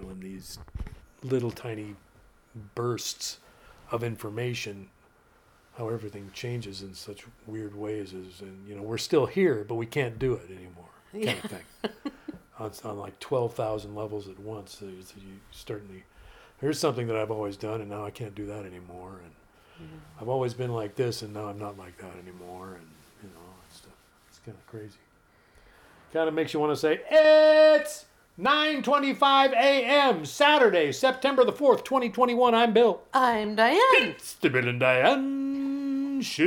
[0.00, 0.58] know, in these
[1.22, 1.94] little tiny
[2.74, 3.38] bursts
[3.90, 4.88] of information,
[5.76, 9.74] how everything changes in such weird ways is, and you know, we're still here, but
[9.74, 11.32] we can't do it anymore, kind Yeah.
[11.32, 11.92] of thing.
[12.58, 16.04] on, on like twelve thousand levels at once, so you so you certainly.
[16.60, 19.20] Here's something that I've always done, and now I can't do that anymore.
[19.22, 19.88] And
[20.18, 22.78] I've always been like this, and now I'm not like that anymore.
[22.78, 22.86] And
[23.22, 23.82] you know, it's
[24.30, 24.96] it's kind of crazy.
[26.14, 28.06] Kind of makes you want to say it's
[28.38, 30.26] 9:25 a.m.
[30.26, 32.54] Saturday, September the fourth, 2021.
[32.54, 33.00] I'm Bill.
[33.14, 33.78] I'm Diane.
[33.94, 36.44] It's the Bill and Diane Show.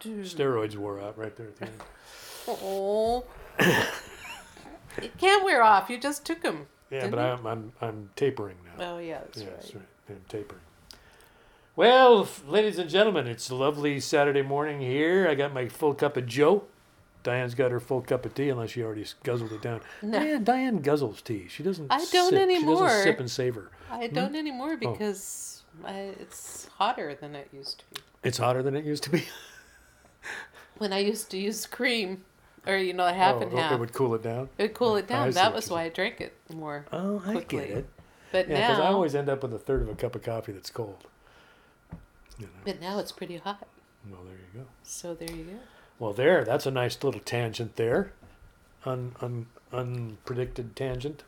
[0.00, 1.82] Steroids wore out right there at the end.
[2.46, 3.24] Oh.
[3.58, 5.90] it can't wear off.
[5.90, 6.68] You just took them.
[6.88, 8.94] Yeah, but I'm I'm I'm tapering now.
[8.94, 9.56] Oh yeah, that's yeah, right.
[9.56, 9.84] that's right.
[10.08, 10.60] I'm tapering.
[11.74, 15.26] Well, ladies and gentlemen, it's a lovely Saturday morning here.
[15.28, 16.66] I got my full cup of Joe.
[17.24, 19.80] Diane's got her full cup of tea, unless she already guzzled it down.
[20.02, 20.18] No.
[20.20, 21.48] Diane, Diane guzzles tea.
[21.48, 21.88] She doesn't.
[21.90, 22.48] I don't sip.
[22.50, 23.70] She doesn't sip and savor.
[23.90, 24.14] I Hmm?
[24.14, 24.38] don't Oh.
[24.38, 28.00] anymore because I, it's hotter than it used to be.
[28.22, 29.24] It's hotter than it used to be.
[30.78, 32.24] When I used to use cream,
[32.66, 34.48] or you know, half oh, and half, it would cool it down.
[34.58, 35.30] it would cool it down.
[35.30, 36.84] see That was why I drank it more.
[36.92, 37.58] Oh, I Quickly.
[37.68, 37.88] get it.
[38.32, 40.50] But Yeah, because I always end up with a third of a cup of coffee
[40.50, 41.04] that's cold.
[42.40, 42.52] You know.
[42.64, 43.68] but now it's pretty hot.
[44.10, 44.66] Well, there you go.
[44.82, 45.58] So there you go.
[45.98, 46.44] Well, there.
[46.44, 48.12] That's a nice little tangent there.
[48.84, 51.22] Un, un, unpredicted tangent.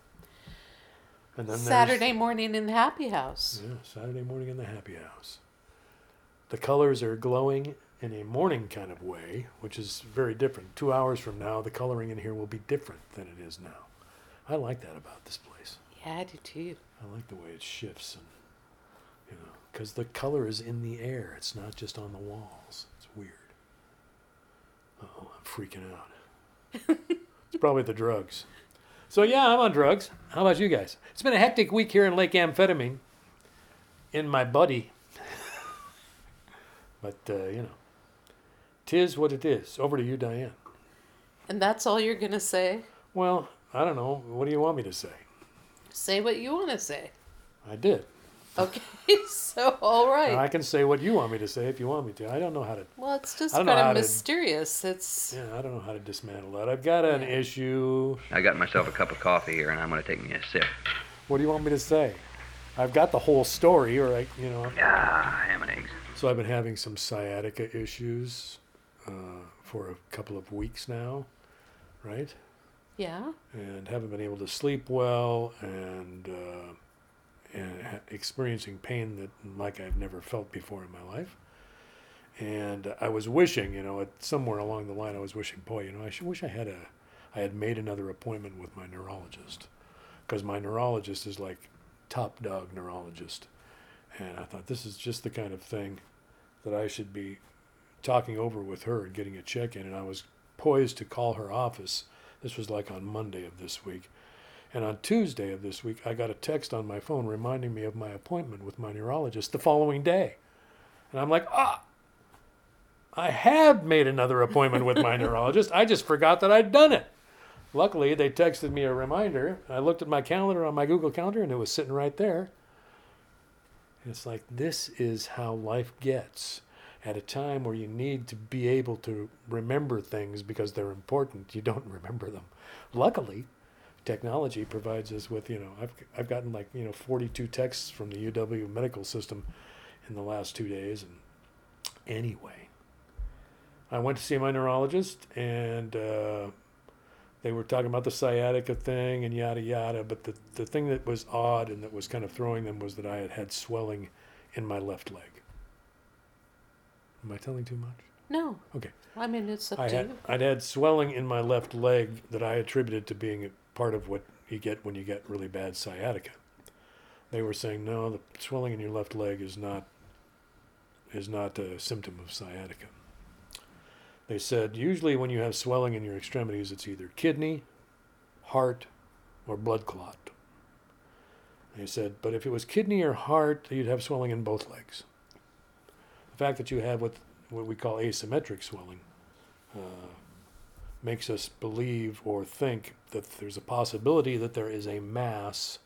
[1.36, 3.60] And then Saturday morning in the happy house.
[3.62, 5.38] Yeah, Saturday morning in the happy house.
[6.48, 10.76] The colors are glowing in a morning kind of way, which is very different.
[10.76, 13.86] Two hours from now, the coloring in here will be different than it is now.
[14.48, 15.76] I like that about this place.
[16.04, 16.76] Yeah, I do too.
[17.02, 18.24] I like the way it shifts, and
[19.30, 21.34] you know, because the color is in the air.
[21.36, 22.86] It's not just on the walls.
[25.02, 26.08] Oh, I'm freaking out.
[27.48, 28.44] it's probably the drugs.
[29.08, 30.10] So yeah, I'm on drugs.
[30.30, 30.96] How about you guys?
[31.12, 32.98] It's been a hectic week here in Lake Amphetamine.
[34.12, 34.92] In my buddy.
[37.02, 37.74] but uh, you know,
[38.84, 39.78] tis what it is.
[39.78, 40.52] Over to you, Diane.
[41.48, 42.82] And that's all you're gonna say.
[43.14, 44.22] Well, I don't know.
[44.28, 45.12] What do you want me to say?
[45.90, 47.10] Say what you want to say.
[47.70, 48.04] I did.
[48.58, 48.80] Okay,
[49.28, 50.34] so all right.
[50.34, 52.32] I can say what you want me to say if you want me to.
[52.32, 54.84] I don't know how to well, it's just kind know how of to- mysterious.
[54.84, 56.68] It's Yeah, I don't know how to dismantle that.
[56.68, 57.28] I've got an Yeah.
[57.28, 58.18] issue.
[58.30, 60.42] I got myself a cup of coffee here, and I'm going to take me a
[60.50, 60.64] sip.
[61.28, 62.14] What do you want me to say?
[62.78, 64.70] I've got the whole story, or I, you know.
[64.80, 65.90] Ah, ham and eggs.
[66.14, 68.58] So I've been having some sciatica issues
[69.06, 69.10] uh,
[69.62, 71.26] for a couple of weeks now,
[72.04, 72.32] right?
[72.96, 73.32] yeah.
[73.52, 76.72] And haven't been able to sleep well, and uh,
[77.54, 81.36] and experiencing pain that like I've never felt before in my life.
[82.38, 85.92] And I was wishing, you know, somewhere along the line, I was wishing, boy, you
[85.92, 86.76] know, I wish I had a,
[87.34, 89.68] I had made another appointment with my neurologist,
[90.26, 91.70] because my neurologist is like
[92.10, 93.48] top dog neurologist,
[94.18, 96.00] and I thought this is just the kind of thing
[96.64, 97.38] that I should be
[98.02, 100.24] talking over with her and getting a check in, and I was
[100.58, 102.04] poised to call her office.
[102.42, 104.10] This was like on Monday of this week.
[104.74, 107.84] And on Tuesday of this week, I got a text on my phone reminding me
[107.84, 110.36] of my appointment with my neurologist the following day.
[111.12, 111.82] And I'm like, ah,
[113.14, 115.70] I have made another appointment with my neurologist.
[115.72, 117.06] I just forgot that I'd done it.
[117.72, 119.58] Luckily, they texted me a reminder.
[119.68, 122.50] I looked at my calendar on my Google Calendar and it was sitting right there.
[124.08, 126.60] It's like, this is how life gets.
[127.04, 131.54] At a time where you need to be able to remember things because they're important,
[131.54, 132.44] you don't remember them.
[132.92, 133.44] Luckily,
[134.06, 138.10] technology provides us with, you know, I've, I've gotten like, you know, 42 texts from
[138.10, 139.44] the UW medical system
[140.08, 141.02] in the last two days.
[141.02, 141.12] And
[142.06, 142.68] anyway,
[143.90, 146.46] I went to see my neurologist and uh,
[147.42, 150.04] they were talking about the sciatica thing and yada yada.
[150.04, 152.94] But the, the thing that was odd and that was kind of throwing them was
[152.94, 154.08] that I had had swelling
[154.54, 155.42] in my left leg.
[157.24, 157.98] Am I telling too much?
[158.28, 158.56] No.
[158.74, 158.90] Okay.
[159.16, 160.18] I mean, it's up I to had you.
[160.26, 164.08] I'd had swelling in my left leg that I attributed to being a part of
[164.08, 166.30] what you get when you get really bad sciatica.
[167.30, 169.84] They were saying no, the swelling in your left leg is not
[171.12, 172.86] is not a symptom of sciatica.
[174.26, 177.62] They said usually when you have swelling in your extremities, it's either kidney,
[178.46, 178.86] heart,
[179.46, 180.16] or blood clot.
[181.76, 185.04] They said, but if it was kidney or heart, you'd have swelling in both legs.
[186.32, 187.14] The fact that you have what
[187.50, 189.00] what we call asymmetric swelling
[189.74, 190.08] uh,
[191.02, 195.78] makes us believe or think that there's a possibility that there is a mass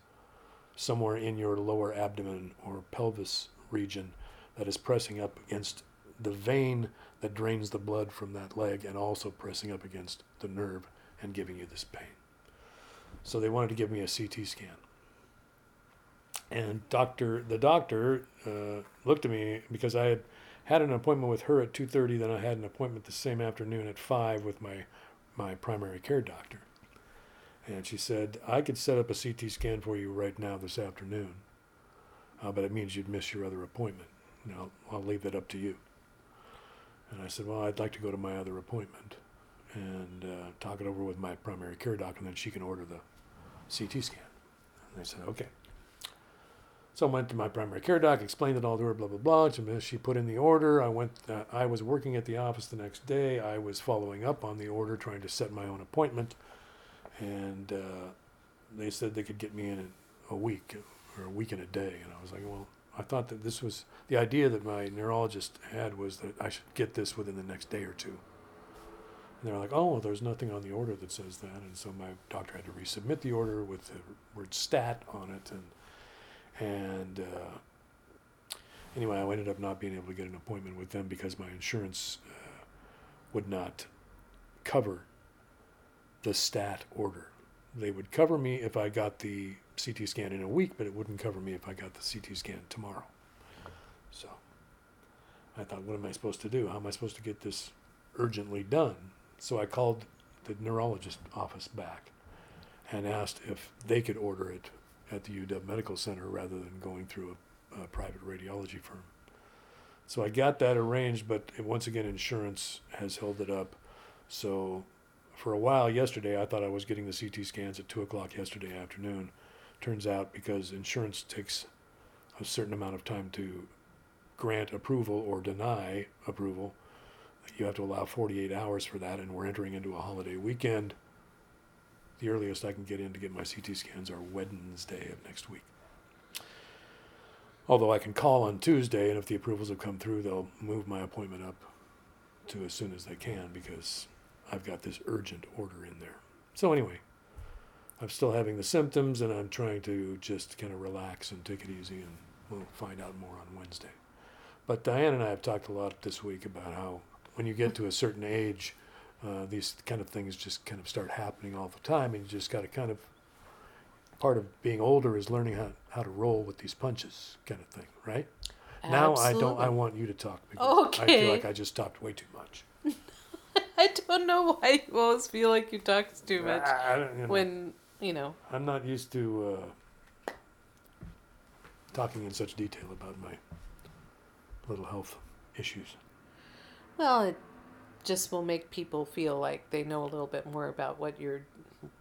[0.77, 4.13] somewhere in your lower abdomen or pelvis region
[4.57, 5.83] that is pressing up against
[6.19, 6.89] the vein
[7.21, 10.89] that drains the blood from that leg and also pressing up against the nerve
[11.23, 12.09] and giving you this pain.
[13.23, 14.69] So they wanted to give me a CT scan.
[16.51, 20.23] And doctor, the doctor uh, looked at me because I had
[20.71, 22.17] had an appointment with her at 2:30.
[22.17, 24.85] Then I had an appointment the same afternoon at five with my
[25.37, 26.61] my primary care doctor.
[27.67, 30.79] And she said I could set up a CT scan for you right now this
[30.79, 31.35] afternoon,
[32.41, 34.09] uh, but it means you'd miss your other appointment.
[34.91, 35.75] I'll leave that up to you.
[37.11, 39.17] And I said, well, I'd like to go to my other appointment
[39.75, 42.85] and uh, talk it over with my primary care doctor, and then she can order
[42.85, 43.01] the
[43.77, 44.23] CT scan.
[44.95, 45.47] And they said, okay.
[47.01, 49.49] So I went to my primary care doc, explained it all to her, blah blah
[49.49, 49.79] blah.
[49.79, 50.83] She put in the order.
[50.83, 51.13] I went.
[51.27, 53.41] Uh, I was working at the office the next day.
[53.41, 56.35] I was following up on the order, trying to set my own appointment,
[57.19, 58.11] and uh,
[58.77, 59.93] they said they could get me in
[60.29, 60.77] a week
[61.17, 61.95] or a week and a day.
[62.05, 62.67] And I was like, well,
[62.99, 66.75] I thought that this was the idea that my neurologist had was that I should
[66.75, 68.19] get this within the next day or two.
[69.41, 71.63] And they were like, oh, there's nothing on the order that says that.
[71.63, 74.01] And so my doctor had to resubmit the order with the
[74.35, 75.51] word stat on it.
[75.51, 75.63] And
[76.61, 78.57] and uh,
[78.95, 81.49] anyway, I ended up not being able to get an appointment with them because my
[81.49, 82.65] insurance uh,
[83.33, 83.87] would not
[84.63, 85.01] cover
[86.23, 87.29] the stat order.
[87.75, 90.95] They would cover me if I got the CT scan in a week, but it
[90.95, 93.05] wouldn't cover me if I got the CT scan tomorrow.
[94.11, 94.29] So
[95.57, 96.69] I thought, what am I supposed to do?
[96.69, 97.71] How am I supposed to get this
[98.19, 98.97] urgently done?
[99.39, 100.05] So I called
[100.45, 102.11] the neurologist office back
[102.93, 104.71] and asked if they could order it
[105.11, 107.37] at the UW Medical Center rather than going through
[107.77, 109.03] a, a private radiology firm.
[110.07, 113.77] So I got that arranged, but once again, insurance has held it up.
[114.29, 114.85] So
[115.37, 118.37] for a while yesterday, I thought I was getting the CT scans at 2 o'clock
[118.37, 119.31] yesterday afternoon.
[119.81, 121.67] Turns out because insurance takes
[122.41, 123.67] a certain amount of time to
[124.37, 126.75] grant approval or deny approval,
[127.57, 130.95] you have to allow 48 hours for that, and we're entering into a holiday weekend.
[132.21, 135.49] The earliest I can get in to get my CT scans are Wednesday of next
[135.49, 135.63] week.
[137.67, 140.87] Although I can call on Tuesday, and if the approvals have come through, they'll move
[140.87, 141.55] my appointment up
[142.49, 144.07] to as soon as they can because
[144.53, 146.17] I've got this urgent order in there.
[146.55, 147.01] So, anyway,
[148.03, 151.63] I'm still having the symptoms, and I'm trying to just kind of relax and take
[151.63, 152.17] it easy, and
[152.51, 153.89] we'll find out more on Wednesday.
[154.67, 157.01] But Diane and I have talked a lot this week about how
[157.35, 158.75] when you get to a certain age,
[159.27, 162.29] uh, these kind of things just kind of start happening all the time, and you
[162.29, 162.99] just got to kind of
[164.19, 167.67] part of being older is learning how, how to roll with these punches, kind of
[167.69, 168.27] thing, right?
[168.89, 169.59] Now I don't.
[169.59, 172.65] I want you to talk because I feel like I just talked way too much.
[173.79, 177.17] I don't know why you always feel like you talk too much I, I don't-
[177.17, 178.35] you know, when you know.
[178.53, 179.59] I'm not used to
[180.29, 180.33] uh,
[181.93, 183.33] talking in such detail about my
[184.69, 185.17] little health
[185.57, 185.97] issues.
[186.97, 187.37] Well, it
[188.05, 191.43] just will make people feel like they know a little bit more about what you're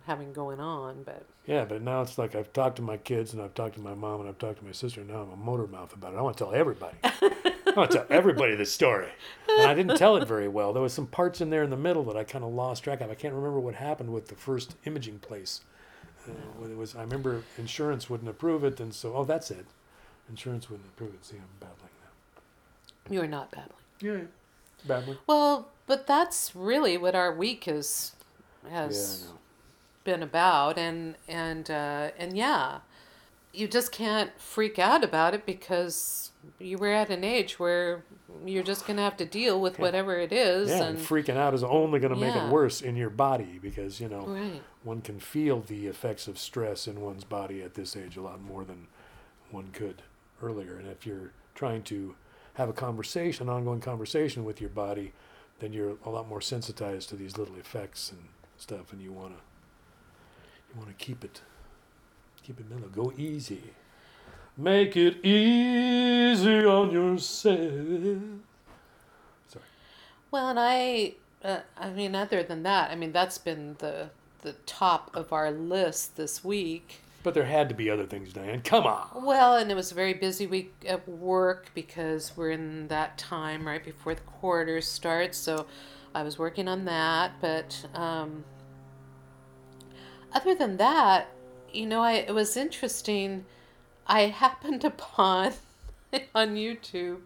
[0.05, 1.03] having going on.
[1.03, 3.81] But Yeah, but now it's like I've talked to my kids and I've talked to
[3.81, 5.01] my mom and I've talked to my sister.
[5.01, 6.17] And now I'm a motor mouth about it.
[6.17, 6.97] I want to tell everybody.
[7.03, 9.09] I want to tell everybody this story.
[9.47, 10.73] And I didn't tell it very well.
[10.73, 13.01] There was some parts in there in the middle that I kind of lost track
[13.01, 13.11] of.
[13.11, 15.61] I can't remember what happened with the first imaging place.
[16.27, 19.65] Uh, when it was, I remember insurance wouldn't approve it, and so oh, that's it.
[20.29, 21.25] Insurance wouldn't approve it.
[21.25, 23.15] See, I'm babbling now.
[23.15, 23.73] you're not babbling.
[24.01, 24.27] Yeah,
[24.87, 25.17] babbling.
[25.27, 28.13] Well, but that's really what our week is
[28.69, 29.39] has I know.
[30.03, 32.79] been about, and and uh, and yeah,
[33.53, 38.03] you just can't freak out about it because you were at an age where
[38.45, 39.81] you're just gonna have to deal with Yeah.
[39.85, 42.47] whatever it is, Yeah, and and freaking out is only going to make Yeah.
[42.47, 44.61] it worse in your body because you know right.
[44.83, 48.39] one can feel the effects of stress in one's body at this age a lot
[48.41, 48.87] more than
[49.51, 50.03] one could
[50.41, 50.77] earlier.
[50.77, 52.15] And if you're trying to
[52.59, 55.13] have a conversation, an ongoing conversation with your body,
[55.59, 58.19] then you're a lot more sensitized to these little effects and
[58.57, 59.39] stuff, and you wanna
[60.67, 61.41] you wanna keep it
[62.43, 62.89] keep it mellow.
[62.89, 63.61] Go easy.
[64.57, 67.61] Make it easy on yourself.
[69.47, 69.65] Sorry.
[70.29, 74.09] Well, and I, uh, I mean, other than that, I mean, that's been the
[74.41, 76.99] the top of our list this week.
[77.21, 78.61] But there had to be other things, Diane.
[78.61, 79.25] Come on.
[79.25, 83.67] Well, and it was a very busy week at work because we're in that time
[83.67, 85.37] right before the quarter starts.
[85.37, 85.65] So
[86.15, 87.33] I was working on that.
[87.41, 88.45] But um,
[90.31, 91.27] other than that,
[91.73, 93.45] you know, I, it was interesting.
[94.07, 95.53] I happened upon
[96.33, 97.19] on YouTube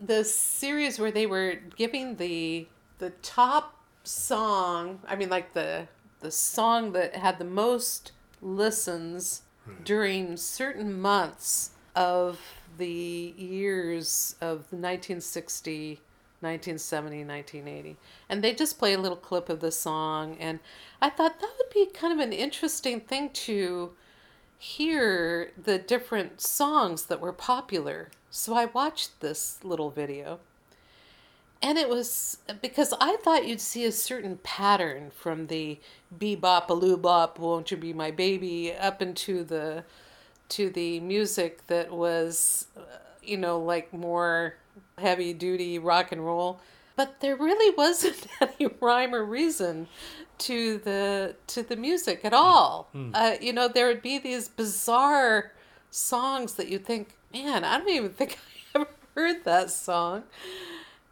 [0.00, 2.66] the series where they were giving the
[2.98, 5.00] the top song.
[5.06, 5.88] I mean, like the
[6.20, 9.82] the song that had the most listens hmm.
[9.84, 12.40] during certain months of
[12.78, 16.00] the years of the 1960
[16.40, 17.96] 1970, 1980.
[18.28, 20.38] And they just play a little clip of the song.
[20.40, 20.58] And
[21.00, 23.92] I thought that would be kind of an interesting thing to
[24.58, 28.08] hear the different songs that were popular.
[28.30, 30.40] So I watched this little video.
[31.62, 35.78] And it was because I thought you'd see a certain pattern from the
[36.16, 39.84] bebop, a loo bop, won't you be my baby, up into the
[40.50, 42.80] to the music that was, uh,
[43.22, 44.56] you know, like more
[44.98, 46.60] heavy duty rock and roll.
[46.96, 49.86] But there really wasn't any rhyme or reason
[50.38, 52.88] to the to the music at all.
[53.14, 55.52] Uh, you know, there would be these bizarre
[55.90, 58.38] songs that you think, man, I don't even think
[58.74, 60.22] I ever heard that song.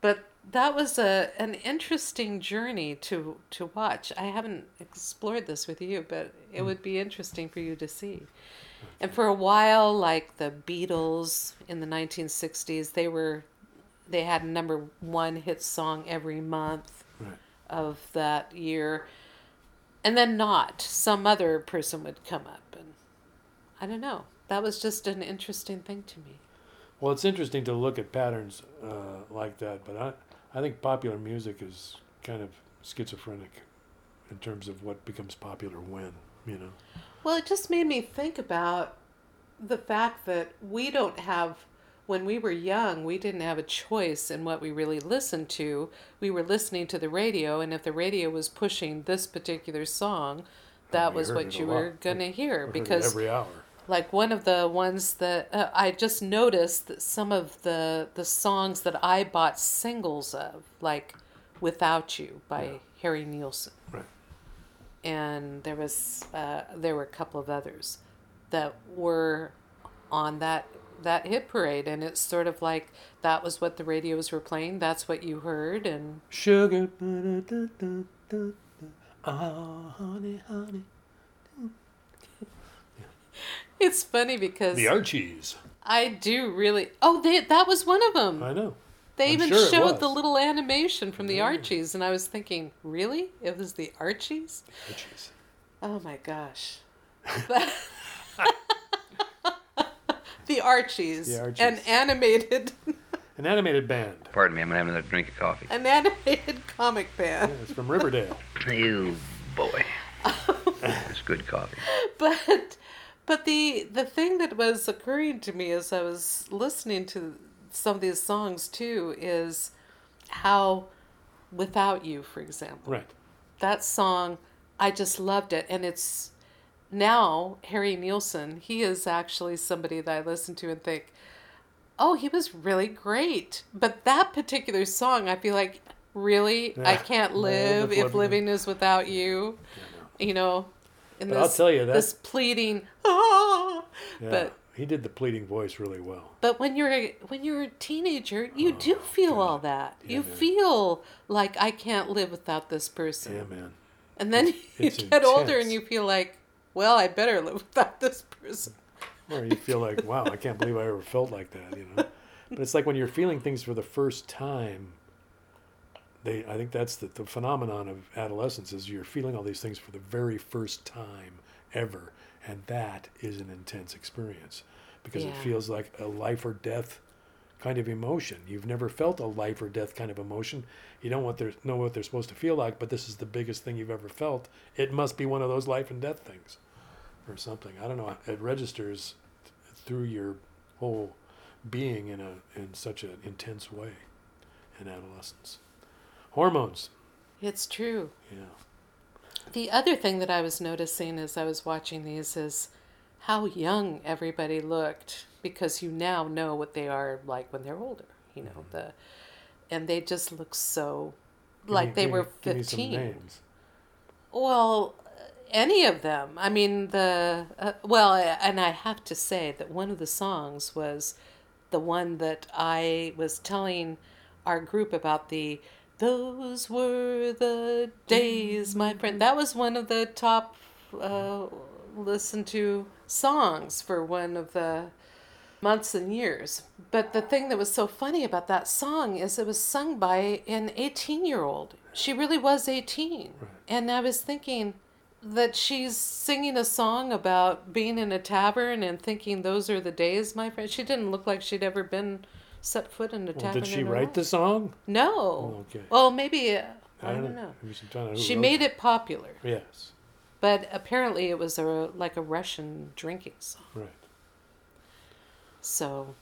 [0.01, 4.13] But that was a an interesting journey to to watch.
[4.17, 8.23] I haven't explored this with you, but it would be interesting for you to see.
[9.01, 13.45] And for a while, like the Beatles in the 1960s, they were
[14.09, 17.33] they had a number one hit song every month Right.
[17.69, 19.09] of that year,
[20.05, 20.81] and then not.
[20.81, 22.95] Some other person would come up, and
[23.81, 24.25] I don't know.
[24.47, 26.39] That was just an interesting thing to me.
[27.01, 30.13] Well, it's interesting to look at patterns uh, like that, but I,
[30.55, 32.51] I think popular music is kind of
[32.83, 33.51] schizophrenic
[34.31, 36.13] in terms of what becomes popular when,
[36.47, 36.71] you know.
[37.25, 38.97] Well, it just made me think about
[39.65, 41.57] the fact that we don't have,
[42.07, 45.91] when we were young, we didn't have a choice in what we really listened to.
[46.21, 50.45] We were listening to the radio, and if the radio was pushing this particular song,
[50.45, 50.49] oh,
[50.93, 52.53] that was what you were going to hear.
[52.53, 53.47] We heard it Because, every hour.
[53.89, 58.25] Like, one of the ones that uh, I just noticed that some of the, the
[58.25, 61.15] songs that I bought singles of, like
[61.61, 62.79] Without You by Yeah.
[63.03, 64.05] Harry Nilsson Right.
[65.05, 67.99] and there was uh, there were a couple of others
[68.51, 69.53] that were
[70.11, 70.67] on that
[71.03, 72.89] that hit parade and it's sort of like
[73.23, 76.89] that was what the radios were playing that's what you heard and Sugar.
[79.25, 80.83] Ah, honey, honey.
[83.87, 85.57] it's funny because The Archies.
[85.83, 88.75] i do really oh they that was one of them I know.
[89.17, 91.45] they I'm even sure showed the little animation from the Yeah.
[91.45, 95.31] archies and i was thinking really it was the archies The Archies.
[95.83, 96.79] oh my gosh
[100.47, 101.61] the archies, The Archies.
[101.61, 102.73] an animated
[103.39, 104.17] An animated band.
[104.33, 105.67] Pardon me, I'm gonna have another drink of coffee.
[105.71, 107.59] an animated comic Yeah, band.
[107.63, 108.37] it's from Riverdale.
[108.69, 109.15] You
[109.55, 109.85] boy.
[110.83, 111.77] It's good coffee.
[112.19, 112.77] but
[113.29, 117.37] but the the thing that was occurring to me as I was listening to
[117.71, 119.71] some of these songs too is
[120.31, 120.87] how
[121.53, 122.93] without you for example.
[122.93, 123.07] Right.
[123.61, 124.39] that song
[124.81, 125.67] I just loved it.
[125.69, 126.31] And it's
[126.91, 131.13] now Harry Nilsson he is actually somebody that I listen to and think
[131.99, 133.63] oh he was really great.
[133.75, 135.83] But that particular song I feel like
[136.15, 136.75] really?
[136.85, 139.59] I can't No, live if living- living is without you.
[140.19, 140.67] You know
[141.19, 143.85] But this, I'll tell you, that- this pleading ah,
[144.21, 144.31] Yeah.
[144.31, 146.31] but he did the pleading voice really well.
[146.41, 149.41] but when you're a, when you're a teenager you do feel God.
[149.41, 150.33] all that Oh, Yeah, you man.
[150.37, 153.73] feel like I can't live without this person Yeah, man.
[154.19, 156.37] and then you It's get older and you feel like
[156.75, 158.75] well I better live without this person
[159.31, 162.05] Or you feel like, wow, I can't believe I ever felt like that, you know.
[162.49, 164.93] But it's like when you're feeling things for the first time.
[166.25, 169.79] They, I think that's the, the phenomenon of adolescence is you're feeling all these things
[169.79, 171.35] for the very first time
[171.75, 172.13] ever,
[172.47, 174.65] and that is an intense experience
[175.05, 177.01] because it feels like a life or death
[177.61, 178.39] kind of emotion.
[178.47, 180.65] You've never felt a life or death kind of emotion.
[181.03, 183.27] You don't what they're, know what they're supposed to feel like, but this is the
[183.27, 184.49] biggest thing you've ever felt.
[184.77, 186.59] It must be one of those life and death things,
[187.29, 187.73] or something.
[187.83, 188.17] I don't know.
[188.27, 190.37] It registers th- through your
[190.79, 191.15] whole
[191.69, 193.91] being in a in such an intense way
[194.81, 195.59] in adolescence.
[196.39, 196.91] Hormones.
[197.43, 198.53] it's true Yeah.
[199.53, 202.69] the other thing that I was noticing as I was watching these is
[203.21, 208.05] how young everybody looked because you now know what they are like when they're older
[208.37, 208.93] you know the
[209.69, 211.13] and they just look so
[211.65, 213.41] Give like me- they were me- give me some 15 names.
[214.31, 214.95] Well,
[215.51, 216.27] any of them.
[216.37, 220.77] I mean, the uh, well, and I have to say that one of the songs
[220.77, 221.15] was
[221.71, 223.97] the one that I was telling
[224.47, 225.61] our group about the
[225.99, 229.21] those were the days, my friend.
[229.21, 230.57] That was one of the top
[230.99, 231.47] uh,
[231.97, 234.87] listened to songs for one of the
[235.61, 236.63] months and years.
[236.91, 240.43] But the thing that was so funny about that song is it was sung by
[240.47, 241.75] an 18 year old.
[241.93, 243.35] She really was 18.
[243.67, 244.75] And I was thinking
[245.21, 249.91] that she's singing a song about being in a tavern and thinking those are the
[249.91, 250.71] days, my friend.
[250.71, 252.25] She didn't look like she'd ever been
[252.61, 253.63] set foot in a Well, tavern.
[253.63, 254.75] did she write the song?
[254.87, 255.65] No.
[255.71, 255.85] Okay.
[255.91, 256.63] Well, maybe uh,
[257.03, 257.55] I, don't know.
[257.63, 259.93] It was trying to- who She made it popular, Yes,
[260.41, 263.63] but apparently it was a like a Russian drinking song.
[263.75, 263.89] right.
[265.61, 266.15] So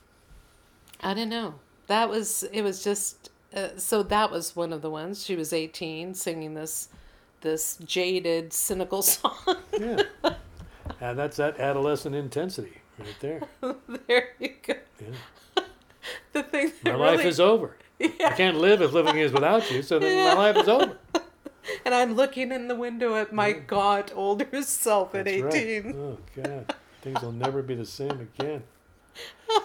[1.03, 1.55] I don't know.
[1.87, 2.63] That was it.
[2.63, 5.25] Was just uh, so that was one of the ones.
[5.25, 6.89] She was eighteen, singing this
[7.43, 9.37] this jaded, cynical song.
[9.79, 10.03] Yeah.
[11.01, 13.41] and that's that adolescent intensity right there.
[14.07, 14.75] there you go.
[16.65, 16.69] Yeah.
[16.69, 16.73] Thing.
[16.85, 17.77] My that life is over.
[18.01, 20.35] I can't live if living is without you, so then Yeah.
[20.35, 20.97] my life is over.
[21.85, 25.53] And I'm looking in the window at my god older self at That's right.
[25.55, 25.97] eighteen.
[25.99, 26.75] Oh, God.
[27.03, 28.63] Things will never be the same again.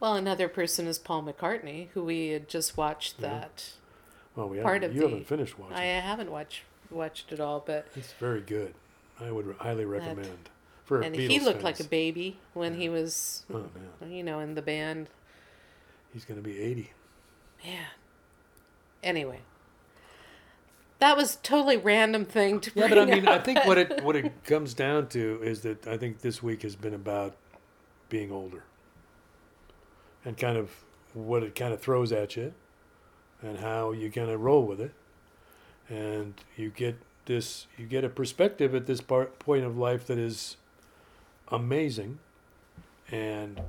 [0.00, 3.72] Well, another person is Paul McCartney, who we had just watched that.
[4.34, 5.76] Well, we Part haven't, of you the- haven't finished watching.
[5.76, 8.74] I haven't watched watched it all, but It's very good.
[9.20, 10.48] I would highly recommend.
[10.86, 13.66] For and Beatles he looked like a baby when he was, Oh,
[14.08, 15.08] you know, in the band.
[16.12, 16.92] He's going to be 80.
[17.64, 17.86] Man.
[19.02, 19.40] Anyway,
[20.98, 22.70] that was totally random thing to.
[22.74, 25.86] Yeah, but I mean, I think what it what it comes down to is that
[25.86, 27.34] I think this week has been about
[28.08, 28.64] being older,
[30.24, 30.70] and kind of
[31.14, 32.52] what it kind of throws at you,
[33.40, 34.92] and how you kind of roll with it,
[35.88, 40.18] and you get this you get a perspective at this part, point of life that
[40.18, 40.58] is
[41.48, 42.18] amazing,
[43.10, 43.62] and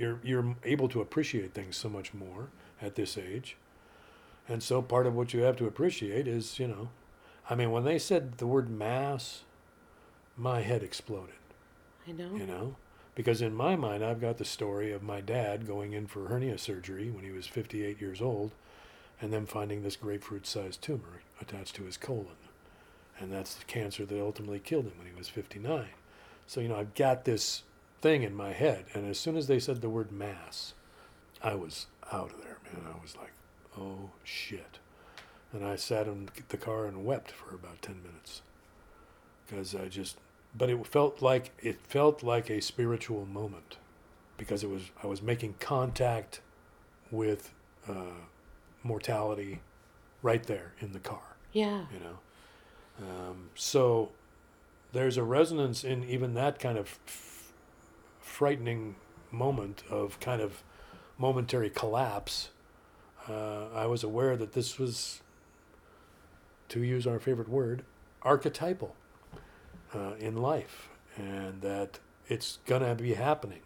[0.00, 2.48] you're you're able to appreciate things so much more
[2.80, 3.56] at this age.
[4.48, 6.88] And so part of what you have to appreciate is, you know,
[7.48, 9.42] I mean, when they said the word mass,
[10.36, 11.34] my head exploded,
[12.08, 12.34] I know.
[12.34, 12.76] you know?
[13.14, 16.56] Because in my mind, I've got the story of my dad going in for hernia
[16.56, 18.52] surgery when he was 58 years old
[19.20, 22.38] and then finding this grapefruit sized tumor attached to his colon.
[23.18, 25.88] And that's the cancer that ultimately killed him when he was 59.
[26.46, 27.62] So, you know, I've got this
[28.00, 28.84] thing in my head.
[28.94, 30.74] And as soon as they said the word mass,
[31.42, 32.82] I was out of there, man.
[32.86, 33.32] I was like,
[33.78, 34.78] oh shit.
[35.52, 38.42] And I sat in the car and wept for about 10 minutes.
[39.46, 40.16] Because I just,
[40.56, 43.76] but it felt like, it felt like a spiritual moment.
[44.36, 46.40] Because it was, I was making contact
[47.10, 47.52] with
[47.88, 48.24] uh,
[48.82, 49.60] mortality
[50.22, 51.84] right there in the car Yeah.
[51.92, 52.18] you know.
[53.02, 54.10] Um, so
[54.92, 56.98] there's a resonance in even that kind of
[58.30, 58.94] frightening
[59.30, 60.62] moment of kind of
[61.18, 62.50] momentary collapse.
[63.28, 65.20] Uh, I was aware that this was,
[66.68, 67.84] to use our favorite word,
[68.22, 68.94] archetypal
[69.94, 73.60] uh, in life, and that it's gonna be happening.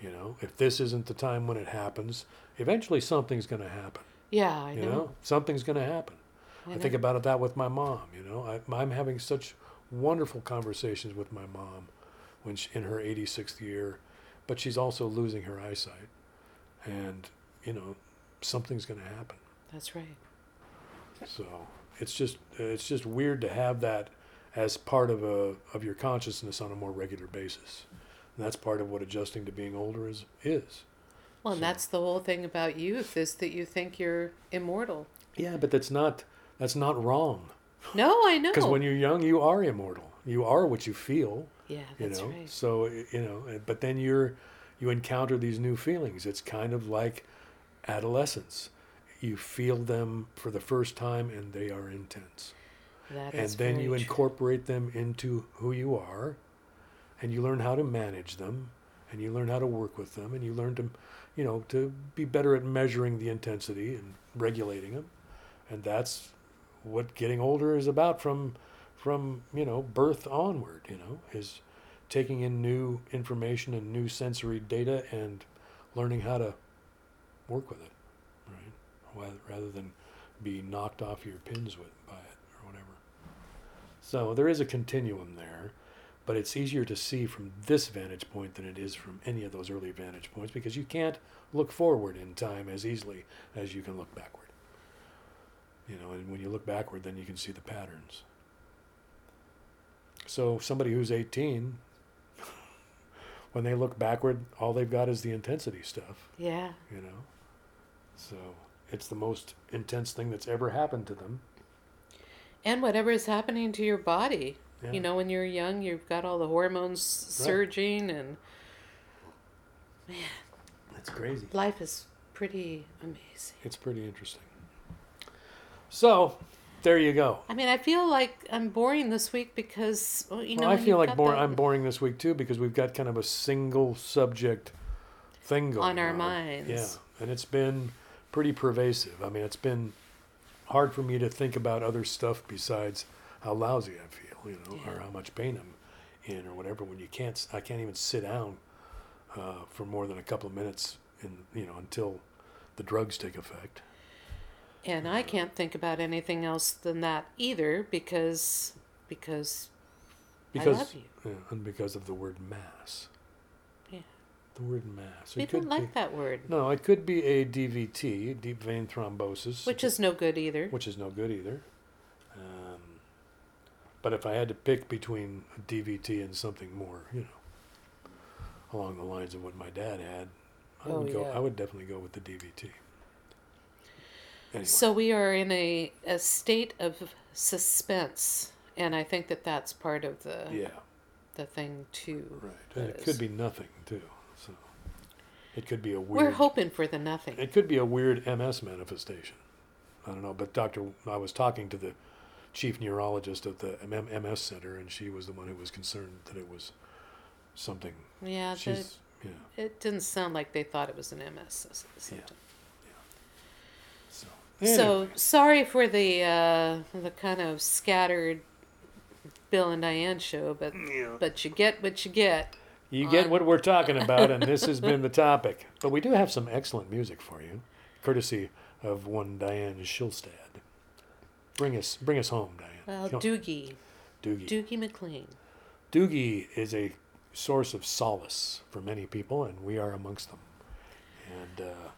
[0.00, 2.26] You know, if this isn't the time when it happens,
[2.58, 4.02] eventually something's gonna happen.
[4.30, 4.90] Yeah, I You know.
[4.90, 6.16] know, something's gonna happen.
[6.66, 8.02] I I think about that with my mom.
[8.16, 9.54] You know, I, I'm having such
[9.90, 11.88] wonderful conversations with my mom
[12.42, 13.98] when she, in her 86th year,
[14.46, 16.08] but she's also losing her eyesight,
[16.84, 17.28] and
[17.64, 17.96] you know,
[18.40, 19.36] something's going to happen.
[19.72, 20.16] That's right.
[21.26, 21.44] So
[21.98, 24.08] it's just it's just weird to have that
[24.56, 27.84] as part of a of your consciousness on a more regular basis.
[28.36, 30.84] And that's part of what adjusting to being older is is.
[31.42, 35.06] Well, and So- that's the whole thing about youth is that you think you're immortal.
[35.36, 36.24] Yeah, but that's not
[36.58, 37.50] that's not wrong.
[37.94, 38.50] No, I know.
[38.50, 40.10] Because when you're young, you are immortal.
[40.26, 41.46] You are what you feel.
[41.68, 42.48] yeah, you that's know right.
[42.48, 44.34] so you know but then you're
[44.80, 47.24] you encounter these new feelings it's kind of like
[47.88, 48.70] adolescence
[49.20, 52.54] you feel them for the first time and they are intense
[53.10, 53.94] That and then you true.
[53.98, 56.36] incorporate them into who you are
[57.20, 58.70] and you learn how to manage them
[59.12, 60.90] and you learn how to work with them and you learn to
[61.36, 65.06] you know to be better at measuring the intensity and regulating them
[65.70, 66.30] and that's
[66.82, 68.54] what getting older is about from
[68.96, 71.60] from you know birth onward you know is
[72.08, 75.44] taking in new information and new sensory data and
[75.94, 76.54] learning how to
[77.48, 77.90] work with it
[79.16, 79.32] right?
[79.48, 79.92] Rather, than
[80.42, 82.86] be knocked off your pins with by it or whatever.
[84.00, 85.72] So there is a continuum there
[86.26, 89.52] but it's easier to see from this vantage point than it is from any of
[89.52, 91.18] those early vantage points because you can't
[91.52, 93.24] look forward in time as easily
[93.56, 94.39] as you can look backward
[95.90, 98.22] you know and when you look backward then you can see the patterns.
[100.26, 101.78] So somebody who's 18
[103.52, 107.24] when they look backward all they've got is the intensity stuff Yeah, you know?
[108.16, 108.36] So
[108.92, 111.40] it's the most intense thing that's ever happened to them.
[112.64, 114.58] And whatever is happening to your body.
[114.82, 114.92] Yeah.
[114.92, 118.36] You know, when you're young, you've got all the hormones surging, and
[120.96, 121.46] it's crazy.
[121.52, 123.56] Life is pretty amazing.
[123.62, 124.42] it's pretty interesting
[125.90, 126.36] so
[126.82, 130.68] there you go I mean, I feel like I'm boring this week because you know.
[130.68, 133.16] well, I feel like bore- I'm boring this week too because we've got kind of
[133.16, 134.72] a single subject
[135.42, 136.18] thing going on our on.
[136.18, 136.70] minds.
[136.70, 136.86] Yeah,
[137.20, 137.92] and it's been
[138.32, 139.22] pretty pervasive.
[139.22, 139.92] I mean, it's been
[140.66, 143.04] hard for me to think about other stuff besides
[143.40, 146.84] how lousy I feel, you know, or how much pain I'm in, or whatever.
[146.84, 148.56] When you can't, I can't even sit down
[149.36, 152.20] uh, for more than a couple of minutes, in you know, until
[152.76, 153.82] the drugs take effect.
[154.84, 158.72] And I can't think about anything else than that either because
[159.08, 159.68] because
[160.52, 161.02] Because love you.
[161.24, 163.08] yeah, and because of the word mass.
[163.90, 164.00] Yeah.
[164.54, 165.36] The word mass.
[165.36, 169.66] we don't like be- that word, No, it could be a DVT, deep vein thrombosis,
[169.66, 170.68] which is no good either.
[170.68, 171.60] which is no good either.
[172.36, 172.80] Um,
[174.02, 178.10] but if I had to pick between a DVT and something more, you know,
[178.72, 180.28] along the lines of what my dad had,
[180.84, 181.22] I Oh, would go.
[181.22, 181.32] yeah.
[181.36, 182.70] I would definitely go with the DVT.
[184.52, 189.72] Anyway, So we are in a, a state of suspense, and I think that that's
[189.72, 190.68] part of the yeah,
[191.34, 192.26] the thing too.
[192.42, 192.52] right.
[192.74, 194.02] And that it could be nothing too.
[194.36, 194.52] So
[195.56, 196.34] it could be a We're weird.
[196.34, 197.38] hoping for the nothing.
[197.38, 199.36] It could be a weird MS manifestation.
[200.06, 201.92] I don't know, but Doctor, I was talking to the
[202.52, 206.36] chief neurologist at the MS center, and she was the one who was concerned that
[206.36, 206.72] it was
[207.54, 207.92] something.
[208.22, 208.84] yeah, the,
[209.22, 209.30] yeah.
[209.56, 212.36] it didn't sound like they thought it was an MS sys- symptom.
[214.62, 218.40] So, So sorry for the uh, the kind of scattered
[219.50, 220.72] Bill and Diane show, but
[221.18, 222.54] but you get what you get.
[222.90, 225.66] you get what we're talking about, and this has been the topic.
[225.80, 227.62] But we do have some excellent music for you,
[228.02, 228.50] courtesy
[228.82, 230.60] of one Diane Schilstad.
[231.56, 232.70] Bring us, bring us home, Diane.
[232.86, 233.74] Well, Dougie,
[234.22, 234.48] Dougie.
[234.48, 235.26] Dougie MacLean.
[235.92, 236.94] Dougie is a
[237.32, 240.38] source of solace for many people, and we are amongst them.
[241.30, 241.88] And uh,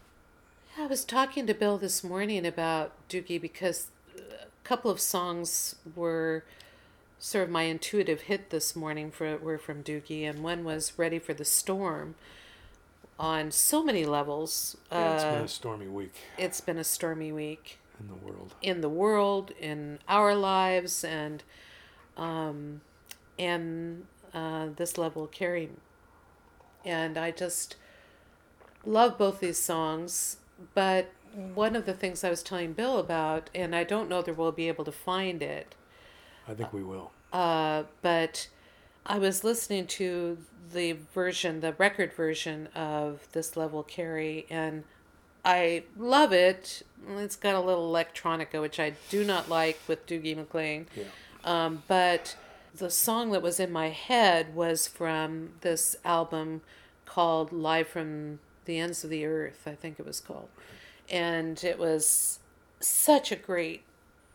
[0.77, 6.43] I was talking to Bill this morning about Dougie because a couple of songs were
[7.19, 11.19] sort of my intuitive hit this morning for were from Dougie, and one was "Ready
[11.19, 12.15] for the Storm."
[13.19, 17.31] On so many levels, yeah, it's been uh, a stormy week it's been a stormy
[17.31, 17.77] week.
[17.99, 18.55] in the world.
[18.63, 21.43] in the world, in our lives, and
[22.17, 22.81] um,
[23.37, 25.69] and uh, this love will carry.
[26.83, 27.75] And I just
[28.85, 30.37] love both these songs.
[30.73, 31.11] But
[31.55, 34.51] one of the things I was telling Bill about, and I don't know that we'll
[34.51, 35.75] be able to find it,
[36.47, 37.11] I think we will.
[37.31, 38.47] uh, but
[39.05, 40.37] I was listening to
[40.73, 44.83] the version, the record version of this love will carry, and
[45.43, 46.83] I love it.
[47.17, 50.87] It's got a little electronica, which I do not like with Dougie MacLean.
[50.95, 51.03] Yeah.
[51.43, 52.37] Um, but
[52.75, 56.61] the song that was in my head was from this album
[57.05, 60.49] called Live from the Ends of the Earth, I think it was called.
[61.09, 62.39] And it was
[62.79, 63.83] such a great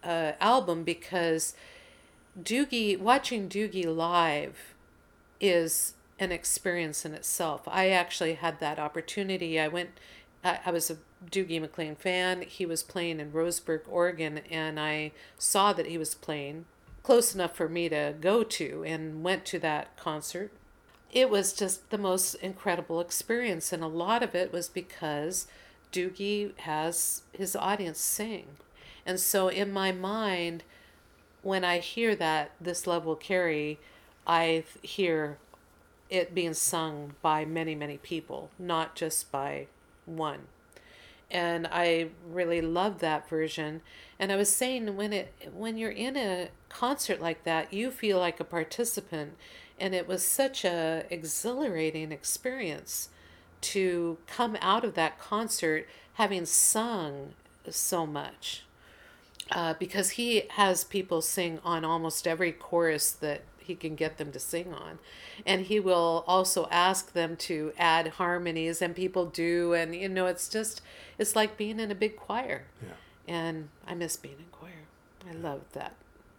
[0.02, 1.54] uh, album because
[2.40, 4.74] Dougie, watching Dougie live
[5.40, 7.62] is an experience in itself.
[7.66, 9.58] I actually had that opportunity.
[9.58, 9.90] I went,
[10.44, 10.98] I, I was a
[11.30, 12.42] Dougie MacLean fan.
[12.42, 16.66] He was playing in Roseburg, Oregon, and I saw that he was playing
[17.02, 20.52] close enough for me to go to and went to that concert.
[21.10, 25.46] It was just the most incredible experience, and a lot of it was because
[25.92, 28.46] Dougie has his audience sing.
[29.06, 30.64] And so in my mind,
[31.42, 33.78] when I hear that this love will carry,
[34.26, 35.38] I hear
[36.10, 39.66] it being sung by many, many people, not just by
[40.04, 40.40] one.
[41.30, 43.82] And I really love that version.
[44.18, 48.18] And I was saying when it when you're in a concert like that, you feel
[48.18, 49.36] like a participant,
[49.80, 53.08] and it was such a exhilarating experience
[53.60, 57.34] to come out of that concert having sung
[57.70, 58.64] so much
[59.50, 64.32] uh, because he has people sing on almost every chorus that he can get them
[64.32, 64.98] to sing on.
[65.46, 69.74] And he will also ask them to add harmonies, and people do.
[69.74, 70.80] And, you know, it's just,
[71.18, 72.64] it's like being in a big choir.
[72.82, 73.34] Yeah.
[73.34, 74.86] And I miss being in choir.
[75.28, 75.94] I love that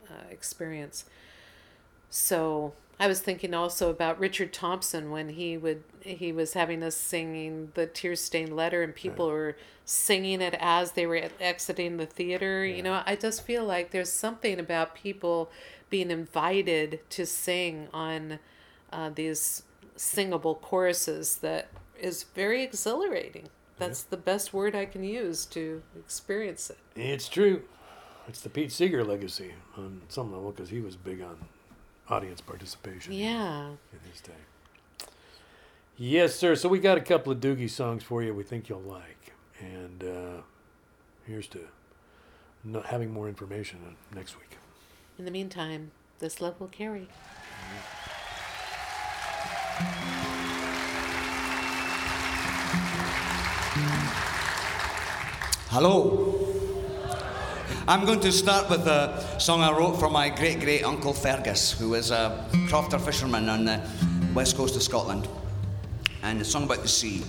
[0.09, 1.05] uh, experience.
[2.09, 6.95] So I was thinking also about Richard Thompson when he would he was having us
[6.95, 12.05] singing the tear stained letter and people were singing it as they were exiting the
[12.05, 12.65] theater.
[12.65, 15.49] You know, I just feel like there's something about people
[15.89, 18.39] being invited to sing on
[18.91, 19.63] uh, these
[19.95, 21.69] singable choruses that
[21.99, 23.49] is very exhilarating.
[23.77, 26.77] That's the best word I can use to experience it.
[26.95, 27.63] It's true.
[28.27, 31.37] It's the Pete Seeger legacy on some level because he was big on
[32.09, 33.67] audience participation Yeah.
[33.93, 35.07] in his day.
[35.97, 36.55] Yes, sir.
[36.55, 39.33] So we got a couple of Dougie songs for you we think you'll like.
[39.59, 40.41] And uh,
[41.27, 41.59] here's to
[42.63, 43.79] not having more information
[44.15, 44.57] next week.
[45.17, 47.09] In the meantime, this love will carry.
[53.79, 54.19] Thank
[55.71, 56.48] Hello.
[57.89, 61.71] I'm going to start with a song I wrote for my great great uncle Fergus,
[61.71, 63.81] who was a crofter fisherman on the
[64.35, 65.27] west coast of Scotland.
[66.21, 67.23] And a song about the sea.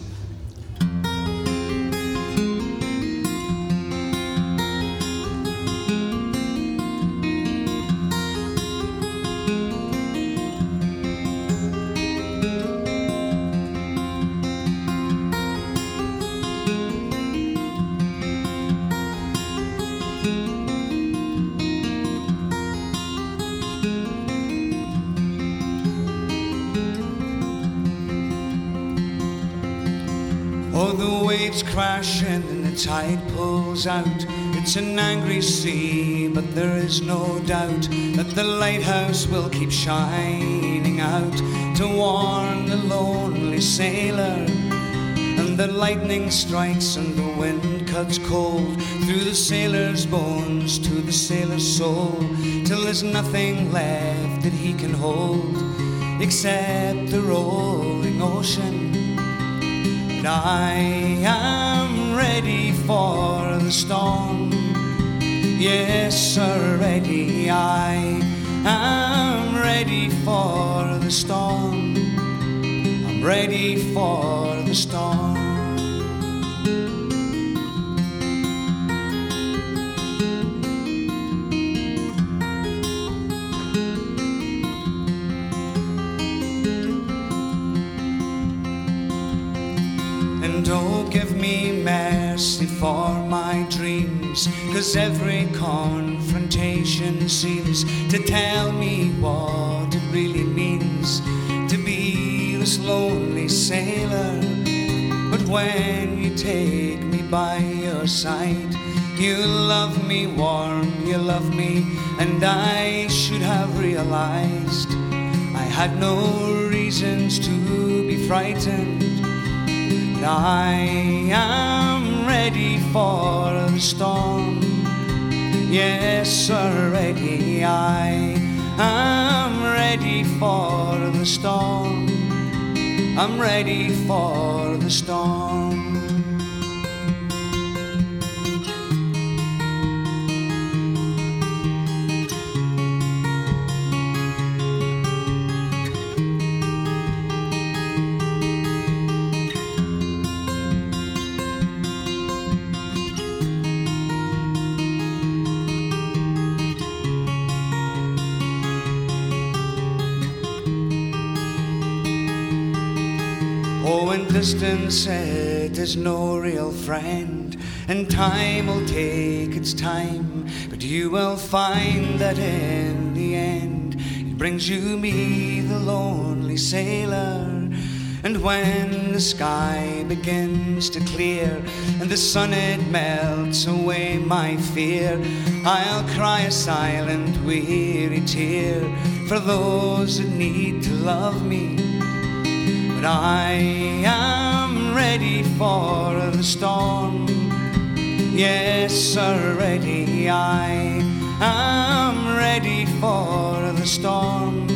[32.85, 34.27] Tide pulls out.
[34.57, 41.01] It's an angry sea, but there is no doubt that the lighthouse will keep shining
[41.01, 41.37] out
[41.77, 44.47] to warn the lonely sailor.
[45.40, 51.12] And the lightning strikes and the wind cuts cold through the sailor's bones to the
[51.12, 52.19] sailor's soul
[52.64, 55.55] till there's nothing left that he can hold
[56.23, 58.95] except the rolling ocean.
[60.21, 60.73] And I
[61.25, 61.70] am
[62.21, 64.51] ready for the storm.
[65.59, 67.49] Yes, sir, ready.
[67.49, 68.21] I
[68.67, 71.97] am ready for the storm.
[73.07, 75.30] I'm ready for the storm.
[94.31, 101.19] Cause every confrontation seems to tell me what it really means
[101.69, 104.40] to be this lonely sailor.
[105.33, 108.73] But when you take me by your side,
[109.19, 111.85] you love me warm, you love me,
[112.21, 114.90] and I should have realized
[115.57, 119.03] I had no reasons to be frightened.
[119.03, 120.75] And I
[121.33, 124.61] am ready for the storm.
[125.69, 127.64] Yes, sir, ready.
[127.64, 128.37] I
[128.79, 132.07] am ready for the storm.
[133.19, 135.89] I'm ready for the storm.
[164.61, 167.57] Distance it is no real friend,
[167.88, 174.37] and time will take its time, but you will find that in the end it
[174.37, 177.70] brings you me, the lonely sailor.
[178.23, 181.62] And when the sky begins to clear
[181.99, 185.18] and the sun it melts away my fear,
[185.64, 188.83] I'll cry a silent, weary tear
[189.27, 191.77] for those that need to love me.
[192.94, 193.53] But I
[194.05, 194.39] am
[195.61, 197.27] for the storm.
[198.33, 200.27] Yes, sir, ready.
[200.31, 201.03] I
[201.38, 204.66] am ready for the storm.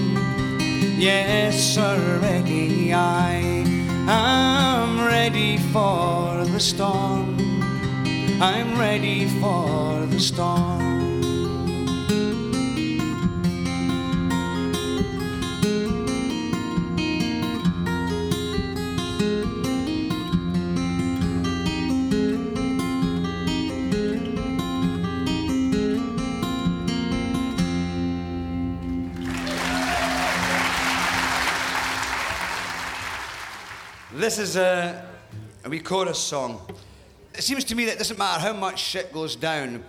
[0.99, 2.93] Yes, sir, ready.
[2.93, 3.65] I
[4.07, 7.39] am ready for the storm.
[8.43, 11.14] I'm ready for the storm.
[34.25, 35.07] This is a,
[35.67, 36.67] a wee chorus song.
[37.35, 39.85] It seems to me that it doesn't matter how much shit goes down,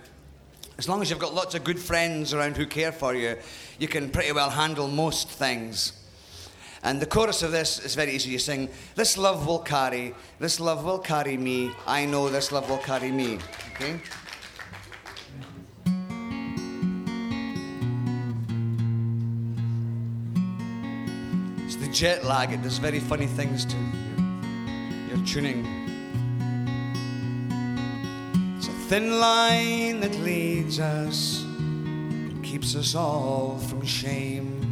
[0.76, 3.38] as long as you've got lots of good friends around who care for you,
[3.78, 5.94] you can pretty well handle most things.
[6.82, 8.28] And the chorus of this is very easy.
[8.28, 11.70] You sing, This love will carry, this love will carry me.
[11.86, 13.38] I know this love will carry me.
[13.72, 13.98] Okay?
[21.64, 23.76] It's the jet lag, it does very funny things to
[25.26, 25.66] tuning.
[28.56, 34.62] It's a thin line that leads us and keeps us all from shame.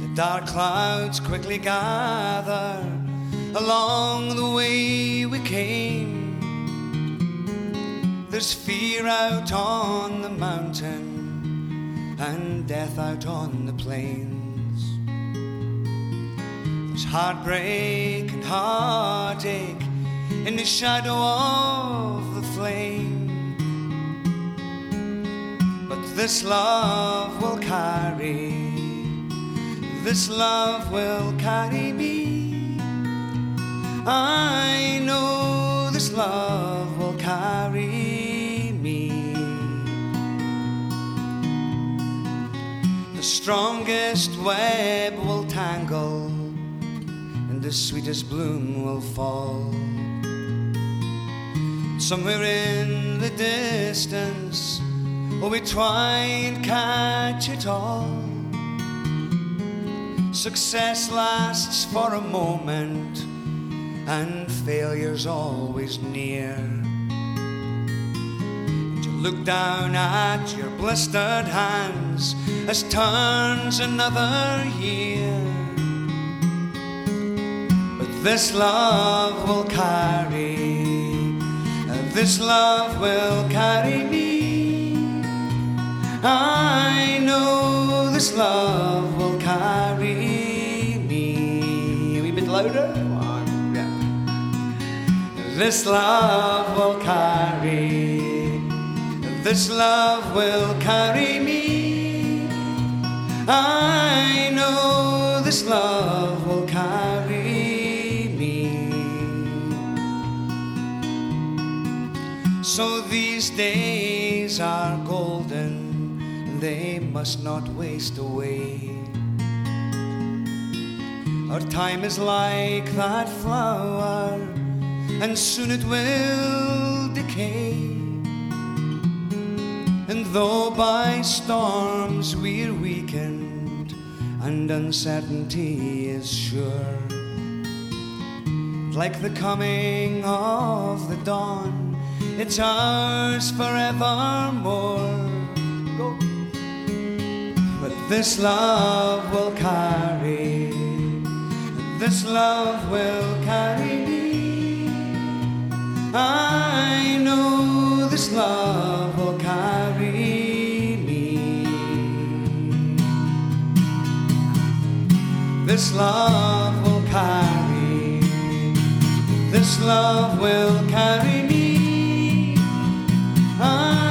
[0.00, 2.86] The dark clouds quickly gather
[3.54, 6.36] along the way we came.
[8.28, 14.39] There's fear out on the mountain and death out on the plains.
[17.00, 19.82] There's heartbreak and heartache
[20.44, 23.56] in the shadow of the flame.
[25.88, 28.52] But this love will carry,
[30.04, 32.78] this love will carry me.
[34.06, 39.32] I know this love will carry me.
[43.16, 46.30] The strongest web will tangle,
[47.60, 49.70] the sweetest bloom will fall.
[51.98, 54.80] Somewhere in the distance,
[55.40, 58.08] will we try and catch it all?
[60.32, 63.26] Success lasts for a moment,
[64.08, 66.54] and failure's always near.
[68.70, 72.34] And you look down at your blistered hands
[72.66, 75.49] as turns another year.
[78.22, 80.54] This love will carry,
[82.12, 85.22] this love will carry me.
[86.22, 92.18] I know this love will carry me.
[92.18, 92.92] A wee bit louder.
[95.56, 98.60] This love will carry.
[99.42, 102.48] This love will carry me.
[103.48, 107.09] I know this love will carry
[112.62, 118.90] So these days are golden, they must not waste away.
[121.50, 124.38] Our time is like that flower,
[125.22, 127.72] and soon it will decay.
[130.08, 133.94] And though by storms we're weakened,
[134.42, 136.98] and uncertainty is sure,
[138.92, 141.79] like the coming of the dawn,
[142.40, 145.12] it's ours forevermore.
[145.98, 146.16] Go.
[147.82, 150.72] But this love will carry,
[151.98, 154.88] this love will carry me.
[156.14, 161.66] I know this love will carry me.
[165.66, 168.20] This love will carry,
[169.52, 171.69] this love will carry me.
[173.62, 174.09] I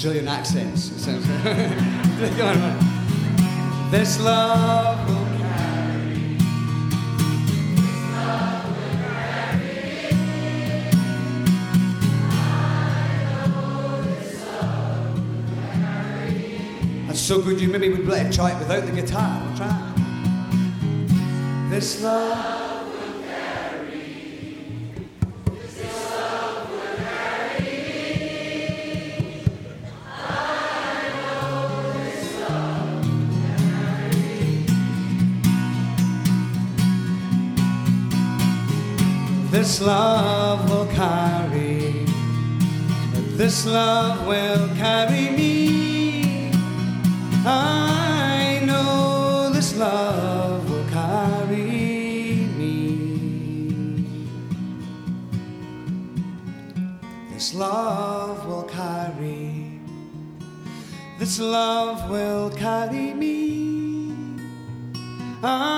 [0.00, 0.88] Australian accents.
[0.92, 1.36] It sounds Come
[2.48, 3.90] on, man.
[3.90, 6.38] This love will carry.
[17.06, 17.60] That's so good.
[17.60, 19.54] You maybe would let him try it without the guitar.
[19.54, 19.92] Try.
[21.68, 22.59] This love.
[39.70, 42.04] This love will carry,
[43.38, 46.50] this love will carry me.
[47.46, 54.04] I know this love will carry me.
[57.32, 59.78] This love will carry,
[61.20, 64.34] this love will carry me.
[65.44, 65.69] I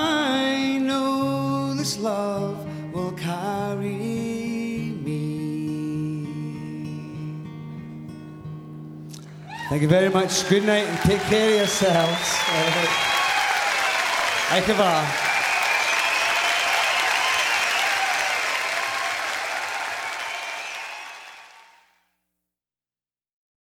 [9.83, 10.49] Thank you very much.
[10.49, 12.39] Good night and take care of yourselves.
[14.51, 15.32] Ikevar.